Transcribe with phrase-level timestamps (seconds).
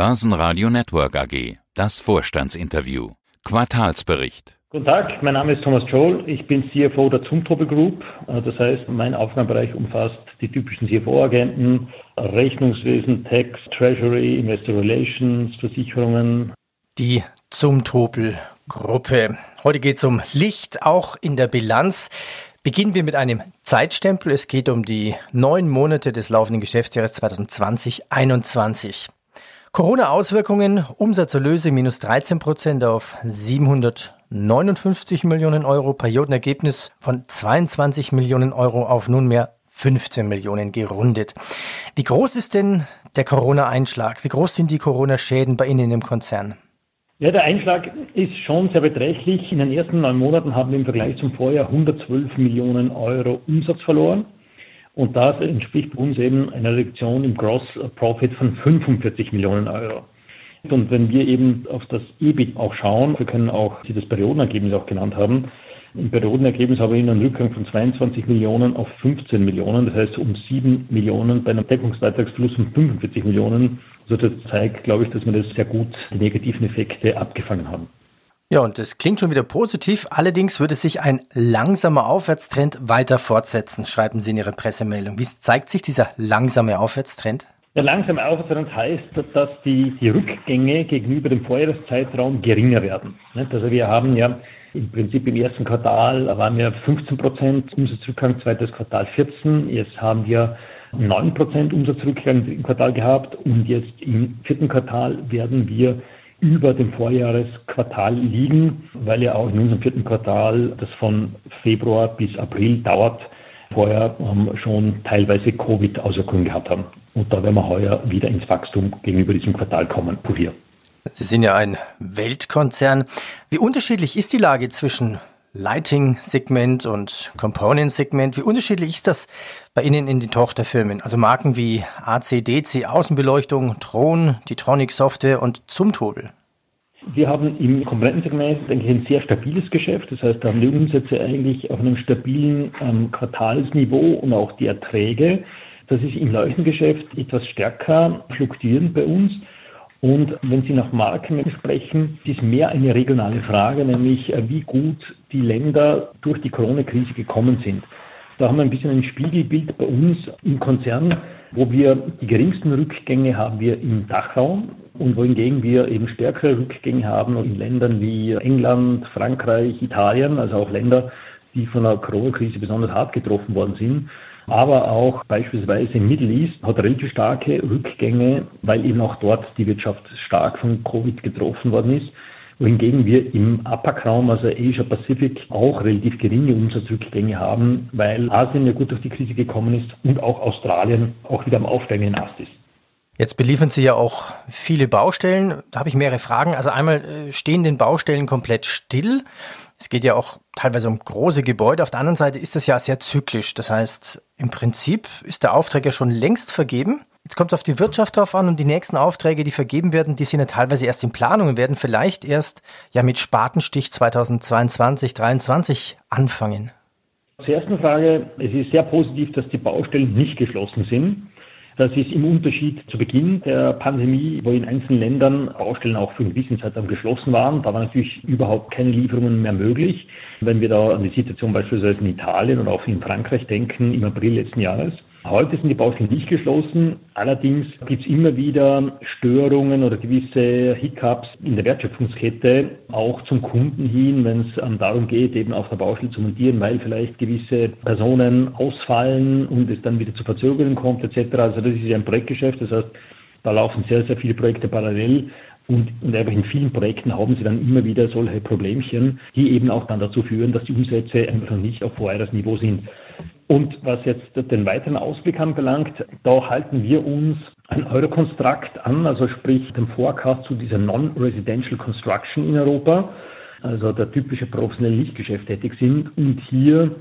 [0.00, 1.58] Börsenradio Network AG.
[1.74, 3.10] Das Vorstandsinterview.
[3.44, 4.56] Quartalsbericht.
[4.70, 6.24] Guten Tag, mein Name ist Thomas Joel.
[6.26, 8.02] Ich bin CFO der Zumtobel Group.
[8.26, 16.54] Das heißt, mein Aufgabenbereich umfasst die typischen CFO-Agenten, Rechnungswesen, Tax, Treasury, Investor Relations, Versicherungen.
[16.96, 18.38] Die Zumtobel
[18.70, 19.36] Gruppe.
[19.64, 22.08] Heute geht es um Licht, auch in der Bilanz.
[22.62, 24.32] Beginnen wir mit einem Zeitstempel.
[24.32, 29.10] Es geht um die neun Monate des laufenden Geschäftsjahres 2020-21.
[29.72, 39.08] Corona-Auswirkungen, Umsatzerlöse minus 13 Prozent auf 759 Millionen Euro, Periodenergebnis von 22 Millionen Euro auf
[39.08, 41.34] nunmehr 15 Millionen gerundet.
[41.94, 44.24] Wie groß ist denn der Corona-Einschlag?
[44.24, 46.56] Wie groß sind die Corona-Schäden bei Ihnen im Konzern?
[47.20, 49.52] Ja, der Einschlag ist schon sehr beträchtlich.
[49.52, 53.80] In den ersten neun Monaten haben wir im Vergleich zum Vorjahr 112 Millionen Euro Umsatz
[53.82, 54.26] verloren.
[54.94, 57.62] Und das entspricht uns eben einer Reduktion im Gross
[57.96, 60.04] Profit von 45 Millionen Euro.
[60.68, 64.74] Und wenn wir eben auf das EBIT auch schauen, wir können auch, Sie das Periodenergebnis
[64.74, 65.50] auch genannt haben,
[65.94, 70.36] im Periodenergebnis haben wir einen Rückgang von 22 Millionen auf 15 Millionen, das heißt um
[70.36, 73.78] 7 Millionen bei einem Deckungsbeitragsfluss von 45 Millionen.
[74.08, 77.88] Also das zeigt, glaube ich, dass wir das sehr gut, die negativen Effekte abgefangen haben.
[78.52, 80.08] Ja, und das klingt schon wieder positiv.
[80.10, 85.20] Allerdings würde sich ein langsamer Aufwärtstrend weiter fortsetzen, schreiben Sie in Ihrer Pressemeldung.
[85.20, 87.46] Wie zeigt sich dieser langsame Aufwärtstrend?
[87.76, 93.20] Der langsame Aufwärtstrend heißt, dass die, die Rückgänge gegenüber dem Vorjahreszeitraum geringer werden.
[93.36, 94.40] Also wir haben ja
[94.74, 99.68] im Prinzip im ersten Quartal waren wir 15 Prozent Umsatzrückgang, zweites Quartal 14.
[99.68, 100.56] Jetzt haben wir
[100.90, 106.02] 9 Prozent Umsatzrückgang im Quartal gehabt und jetzt im vierten Quartal werden wir
[106.40, 112.36] über dem Vorjahresquartal liegen, weil ja auch in unserem vierten Quartal, das von Februar bis
[112.38, 113.20] April dauert,
[113.72, 114.16] vorher
[114.56, 116.84] schon teilweise Covid-Auswirkungen gehabt haben.
[117.14, 120.52] Und da werden wir heuer wieder ins Wachstum gegenüber diesem Quartal kommen, Kurier.
[121.12, 123.04] Sie sind ja ein Weltkonzern.
[123.48, 125.18] Wie unterschiedlich ist die Lage zwischen
[125.52, 128.36] Lighting-Segment und Component-Segment?
[128.36, 129.26] Wie unterschiedlich ist das
[129.74, 131.00] bei Ihnen in den Tochterfirmen?
[131.00, 136.30] Also Marken wie ACDC Außenbeleuchtung, Tron, die Tronic Software und Zumtobel.
[137.14, 140.12] Wir haben im Komponentensegment denke ich, ein sehr stabiles Geschäft.
[140.12, 144.66] Das heißt, da haben die Umsätze eigentlich auf einem stabilen ähm, Quartalsniveau und auch die
[144.66, 145.42] Erträge.
[145.88, 149.32] Das ist im Leuchtengeschäft etwas stärker fluktuierend bei uns.
[150.00, 155.14] Und wenn Sie nach Marken sprechen, ist mehr eine regionale Frage, nämlich äh, wie gut
[155.30, 157.82] die Länder durch die Corona-Krise gekommen sind.
[158.38, 161.18] Da haben wir ein bisschen ein Spiegelbild bei uns im Konzern,
[161.52, 167.06] wo wir die geringsten Rückgänge haben wir im Dachraum und wohingegen wir eben stärkere Rückgänge
[167.06, 171.12] haben in Ländern wie England, Frankreich, Italien, also auch Länder,
[171.54, 174.08] die von der Corona-Krise besonders hart getroffen worden sind
[174.50, 179.66] aber auch beispielsweise im Middle East hat relativ starke Rückgänge, weil eben auch dort die
[179.66, 182.12] Wirtschaft stark von Covid getroffen worden ist.
[182.58, 188.72] Wohingegen wir im APAC-Raum, also Asia Pacific, auch relativ geringe Umsatzrückgänge haben, weil Asien ja
[188.72, 192.52] gut durch die Krise gekommen ist und auch Australien auch wieder am aufsteigenden Ast ist.
[193.20, 195.62] Jetzt beliefern Sie ja auch viele Baustellen.
[195.70, 196.54] Da habe ich mehrere Fragen.
[196.54, 199.24] Also einmal äh, stehen den Baustellen komplett still.
[199.78, 201.82] Es geht ja auch teilweise um große Gebäude.
[201.82, 203.52] Auf der anderen Seite ist das ja sehr zyklisch.
[203.52, 207.02] Das heißt, im Prinzip ist der Auftrag ja schon längst vergeben.
[207.24, 210.16] Jetzt kommt es auf die Wirtschaft drauf an und die nächsten Aufträge, die vergeben werden,
[210.16, 212.62] die sind ja teilweise erst in Planung und werden vielleicht erst
[212.92, 216.70] ja mit Spatenstich 2022, 2023 anfangen.
[217.44, 221.29] Zur ersten Frage, es ist sehr positiv, dass die Baustellen nicht geschlossen sind.
[221.80, 226.24] Das ist im Unterschied zu Beginn der Pandemie, wo in einzelnen Ländern Baustellen auch für
[226.24, 227.62] einen gewissen Zeitraum geschlossen waren.
[227.62, 230.06] Da war natürlich überhaupt keine Lieferungen mehr möglich.
[230.42, 234.04] Wenn wir da an die Situation beispielsweise in Italien oder auch in Frankreich denken, im
[234.04, 234.92] April letzten Jahres,
[235.24, 236.96] Heute sind die Baustellen nicht geschlossen.
[237.12, 243.86] Allerdings gibt es immer wieder Störungen oder gewisse Hiccups in der Wertschöpfungskette, auch zum Kunden
[243.86, 247.68] hin, wenn es ähm, darum geht, eben auf der Baustelle zu montieren, weil vielleicht gewisse
[247.84, 251.34] Personen ausfallen und es dann wieder zu Verzögerungen kommt etc.
[251.34, 252.88] Also das ist ja ein Projektgeschäft, das heißt,
[253.42, 255.28] da laufen sehr, sehr viele Projekte parallel.
[255.68, 259.86] Und, einfach in vielen Projekten haben sie dann immer wieder solche Problemchen, die eben auch
[259.86, 262.88] dann dazu führen, dass die Umsätze einfach nicht auf Vorjahresniveau sind.
[263.50, 267.36] Und was jetzt den weiteren Ausblick anbelangt, da halten wir uns
[267.66, 273.08] ein Eurokonstrukt an, also sprich dem Forecast zu dieser Non-Residential Construction in Europa,
[273.60, 276.16] also der typische professionelle Lichtgeschäft tätig sind.
[276.16, 276.92] Und hier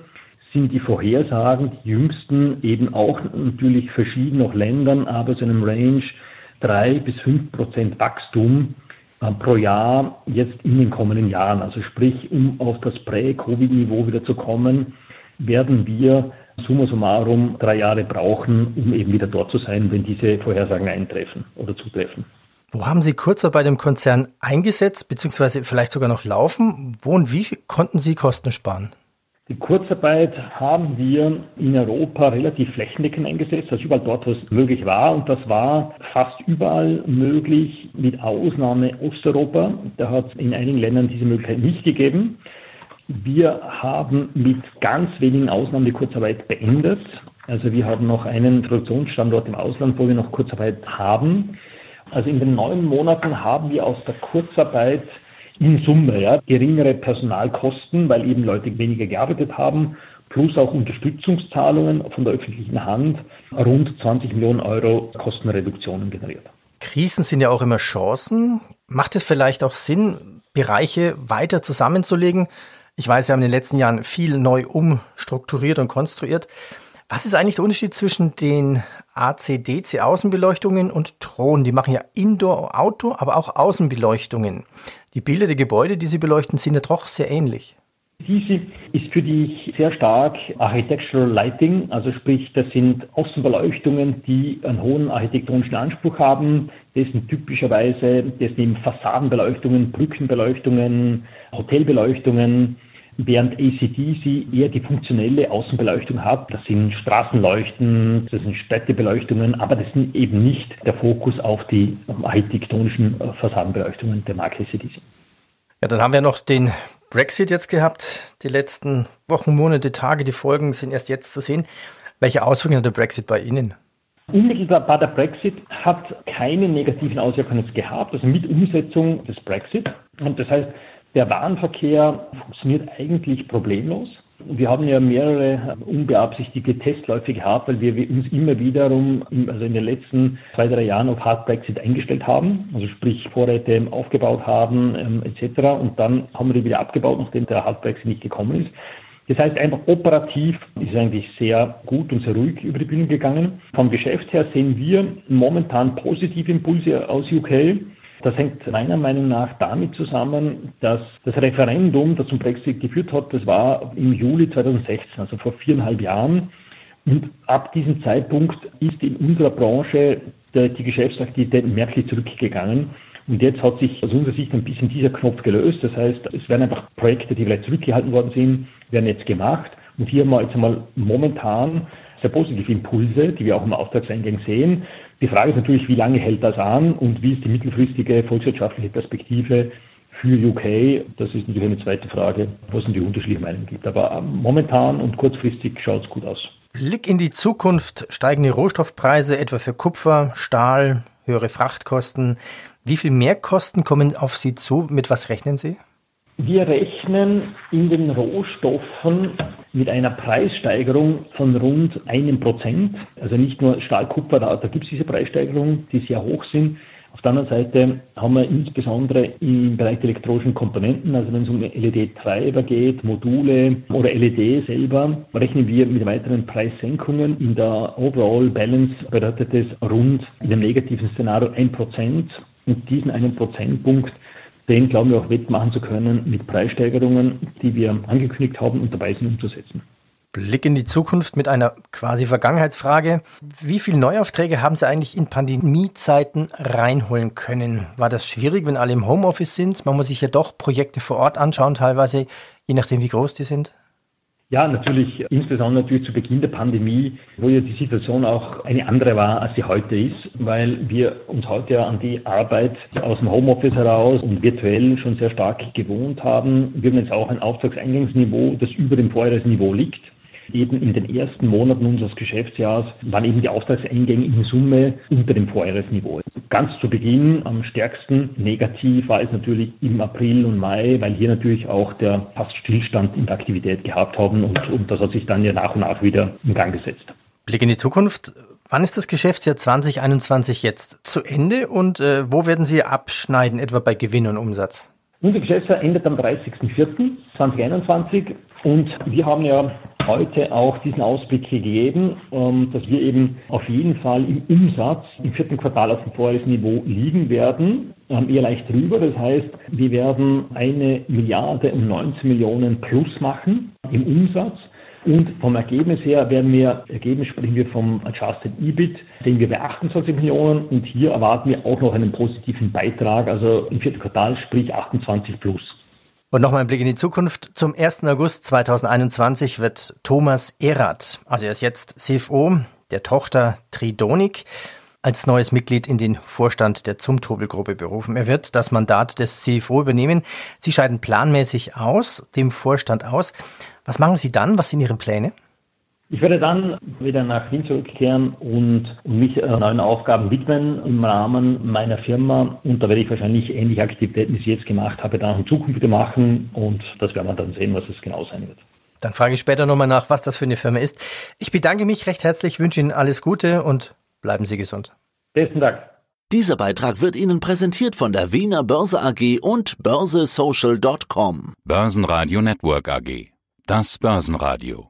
[0.52, 6.02] sind die Vorhersagen, die jüngsten, eben auch natürlich verschieden noch Ländern, aber so einem Range
[6.62, 8.74] drei bis fünf Prozent Wachstum
[9.22, 11.62] äh, pro Jahr jetzt in den kommenden Jahren.
[11.62, 14.96] Also sprich, um auf das Prä-Covid-Niveau wieder zu kommen,
[15.40, 16.32] werden wir
[16.68, 21.46] summa summarum drei Jahre brauchen, um eben wieder dort zu sein, wenn diese Vorhersagen eintreffen
[21.56, 22.26] oder zutreffen.
[22.72, 26.98] Wo haben Sie Kurzarbeit im Konzern eingesetzt, beziehungsweise vielleicht sogar noch laufen?
[27.02, 28.92] Wo und wie konnten Sie Kosten sparen?
[29.48, 34.86] Die Kurzarbeit haben wir in Europa relativ flächendeckend eingesetzt, also überall dort, wo es möglich
[34.86, 35.16] war.
[35.16, 39.74] Und das war fast überall möglich, mit Ausnahme Osteuropa.
[39.98, 42.38] Da hat es in einigen Ländern diese Möglichkeit nicht gegeben.
[43.12, 47.00] Wir haben mit ganz wenigen Ausnahmen die Kurzarbeit beendet.
[47.48, 51.58] Also wir haben noch einen Produktionsstandort im Ausland, wo wir noch Kurzarbeit haben.
[52.12, 55.08] Also in den neun Monaten haben wir aus der Kurzarbeit
[55.60, 59.98] in Summe ja, geringere Personalkosten, weil eben Leute weniger gearbeitet haben,
[60.30, 63.18] plus auch Unterstützungszahlungen von der öffentlichen Hand
[63.52, 66.46] rund 20 Millionen Euro Kostenreduktionen generiert.
[66.80, 68.62] Krisen sind ja auch immer Chancen.
[68.88, 72.48] Macht es vielleicht auch Sinn, Bereiche weiter zusammenzulegen?
[73.00, 76.50] Ich weiß, wir haben in den letzten Jahren viel neu umstrukturiert und konstruiert.
[77.08, 81.64] Was ist eigentlich der Unterschied zwischen den AC-DC-Außenbeleuchtungen und Drohnen?
[81.64, 84.66] Die machen ja Indoor, Outdoor, aber auch Außenbeleuchtungen.
[85.14, 87.78] Die Bilder der Gebäude, die sie beleuchten, sind ja doch sehr ähnlich.
[88.28, 88.60] Diese
[88.92, 95.10] ist für dich sehr stark Architectural Lighting, also sprich, das sind Außenbeleuchtungen, die einen hohen
[95.10, 96.70] architektonischen Anspruch haben.
[96.96, 101.24] Das sind typischerweise, das sind Fassadenbeleuchtungen, Brückenbeleuchtungen,
[101.54, 102.76] Hotelbeleuchtungen,
[103.26, 106.54] während ACDC eher die funktionelle Außenbeleuchtung hat.
[106.54, 111.98] Das sind Straßenleuchten, das sind Städtebeleuchtungen, aber das sind eben nicht der Fokus auf die
[112.24, 115.02] architektonischen Fassadenbeleuchtungen der Marke ACDC.
[115.82, 116.72] Ja, dann haben wir noch den
[117.10, 118.36] Brexit jetzt gehabt.
[118.44, 121.66] Die letzten Wochen, Monate, Tage, die Folgen sind erst jetzt zu sehen.
[122.20, 123.74] Welche Auswirkungen hat der Brexit bei Ihnen?
[124.32, 129.92] Unmittelbar der Brexit hat keine negativen Auswirkungen gehabt, also mit Umsetzung des Brexit.
[130.22, 130.70] Und das heißt,
[131.16, 134.10] der Warenverkehr funktioniert eigentlich problemlos.
[134.46, 139.84] Wir haben ja mehrere unbeabsichtigte Testläufe gehabt, weil wir uns immer wiederum, also in den
[139.84, 145.24] letzten zwei, drei Jahren auf Hard Brexit eingestellt haben, also sprich Vorräte aufgebaut haben ähm,
[145.26, 145.60] etc.
[145.82, 148.72] Und dann haben wir die wieder abgebaut, nachdem der Hard Brexit nicht gekommen ist.
[149.28, 153.62] Das heißt einfach operativ ist eigentlich sehr gut und sehr ruhig über die Bühne gegangen.
[153.76, 157.78] Vom Geschäft her sehen wir momentan positive Impulse aus UK.
[158.22, 163.34] Das hängt meiner Meinung nach damit zusammen, dass das Referendum, das zum Brexit geführt hat,
[163.34, 166.50] das war im Juli 2016, also vor viereinhalb Jahren.
[167.06, 170.22] Und ab diesem Zeitpunkt ist in unserer Branche
[170.54, 172.90] die Geschäftsaktivität merklich zurückgegangen.
[173.28, 175.84] Und jetzt hat sich aus unserer Sicht ein bisschen dieser Knopf gelöst.
[175.84, 179.72] Das heißt, es werden einfach Projekte, die vielleicht zurückgehalten worden sind, werden jetzt gemacht.
[179.98, 181.88] Und hier wir jetzt einmal momentan
[182.22, 184.84] sehr positive Impulse, die wir auch im Auftragseingang sehen.
[185.22, 188.90] Die Frage ist natürlich, wie lange hält das an und wie ist die mittelfristige volkswirtschaftliche
[188.90, 189.72] Perspektive
[190.22, 191.06] für UK?
[191.18, 193.86] Das ist natürlich eine zweite Frage, wo es die unterschiedlichen Meinungen gibt.
[193.88, 196.50] Aber ähm, momentan und kurzfristig schaut es gut aus.
[196.74, 202.38] Blick in die Zukunft, steigende Rohstoffpreise etwa für Kupfer, Stahl, höhere Frachtkosten.
[202.84, 204.88] Wie viel Mehrkosten kommen auf Sie zu?
[204.90, 205.78] Mit was rechnen Sie?
[206.38, 209.32] Wir rechnen in den Rohstoffen
[209.74, 212.96] mit einer Preissteigerung von rund einem Prozent.
[213.22, 216.78] Also nicht nur Stahlkupfer, da, da gibt es diese Preissteigerungen, die sehr hoch sind.
[217.12, 221.50] Auf der anderen Seite haben wir insbesondere im Bereich der elektronischen Komponenten, also wenn es
[221.50, 227.38] um LED-Treiber geht, Module oder LED selber, rechnen wir mit weiteren Preissenkungen.
[227.40, 232.30] In der Overall Balance bedeutet es rund in dem negativen Szenario ein Prozent.
[232.66, 234.14] Und diesen einen Prozentpunkt
[234.70, 239.14] den glauben wir auch wettmachen zu können mit Preissteigerungen, die wir angekündigt haben und dabei
[239.14, 239.82] sind umzusetzen.
[240.32, 243.24] Blick in die Zukunft mit einer quasi Vergangenheitsfrage.
[243.60, 247.88] Wie viele Neuaufträge haben Sie eigentlich in Pandemiezeiten reinholen können?
[247.98, 249.88] War das schwierig, wenn alle im Homeoffice sind?
[249.88, 252.28] Man muss sich ja doch Projekte vor Ort anschauen, teilweise,
[252.68, 253.74] je nachdem, wie groß die sind.
[254.52, 259.16] Ja, natürlich, insbesondere natürlich zu Beginn der Pandemie, wo ja die Situation auch eine andere
[259.16, 263.30] war, als sie heute ist, weil wir uns heute ja an die Arbeit aus dem
[263.30, 266.74] Homeoffice heraus und virtuell schon sehr stark gewohnt haben.
[266.74, 270.02] Wir haben jetzt auch ein Auftragseingangsniveau, das über dem Vorjahresniveau liegt
[270.54, 275.48] eben in den ersten Monaten unseres Geschäftsjahres waren eben die Auftragseingänge in Summe unter dem
[275.48, 276.22] Vorjahresniveau.
[276.50, 281.30] Ganz zu Beginn am stärksten negativ war es natürlich im April und Mai, weil hier
[281.30, 285.26] natürlich auch der fast Stillstand in der Aktivität gehabt haben und, und das hat sich
[285.26, 287.06] dann ja nach und nach wieder in Gang gesetzt.
[287.46, 288.34] Blick in die Zukunft.
[288.70, 293.80] Wann ist das Geschäftsjahr 2021 jetzt zu Ende und äh, wo werden Sie abschneiden, etwa
[293.80, 294.92] bei Gewinn und Umsatz?
[295.22, 299.72] Unser Geschäftsjahr endet am 30.04.2021 und wir haben ja
[300.08, 305.34] heute auch diesen Ausblick gegeben, ähm, dass wir eben auf jeden Fall im Umsatz im
[305.34, 309.00] vierten Quartal auf dem Vorjahresniveau liegen werden, ähm, eher leicht drüber.
[309.00, 314.58] Das heißt, wir werden eine Milliarde und 19 Millionen plus machen im Umsatz.
[315.06, 319.62] Und vom Ergebnis her werden wir, Ergebnis sprechen wir vom Adjusted EBIT, den wir bei
[319.62, 324.36] 28 Millionen und hier erwarten wir auch noch einen positiven Beitrag, also im vierten Quartal,
[324.36, 325.76] sprich 28 plus.
[326.32, 327.50] Und nochmal ein Blick in die Zukunft.
[327.56, 328.04] Zum 1.
[328.04, 332.60] August 2021 wird Thomas Erath, also er ist jetzt CFO
[332.92, 334.46] der Tochter Tridonic,
[335.02, 338.16] als neues Mitglied in den Vorstand der Zumtobel-Gruppe berufen.
[338.16, 340.22] Er wird das Mandat des CFO übernehmen.
[340.60, 343.34] Sie scheiden planmäßig aus, dem Vorstand aus.
[343.86, 344.56] Was machen Sie dann?
[344.60, 345.34] Was sind Ihre Pläne?
[346.12, 352.00] Ich werde dann wieder nach Wien zurückkehren und, mich neuen Aufgaben widmen im Rahmen meiner
[352.00, 352.60] Firma.
[352.64, 355.76] Und da werde ich wahrscheinlich ähnliche Aktivitäten, wie ich jetzt gemacht habe, dann in Zukunft
[355.76, 356.50] wieder machen.
[356.54, 358.58] Und das werden wir dann sehen, was es genau sein wird.
[359.02, 360.98] Dann frage ich später nochmal nach, was das für eine Firma ist.
[361.38, 364.92] Ich bedanke mich recht herzlich, wünsche Ihnen alles Gute und bleiben Sie gesund.
[365.34, 365.80] Besten Dank.
[366.32, 371.54] Dieser Beitrag wird Ihnen präsentiert von der Wiener Börse AG und börsesocial.com.
[371.66, 373.28] Börsenradio Network AG.
[373.68, 374.90] Das Börsenradio.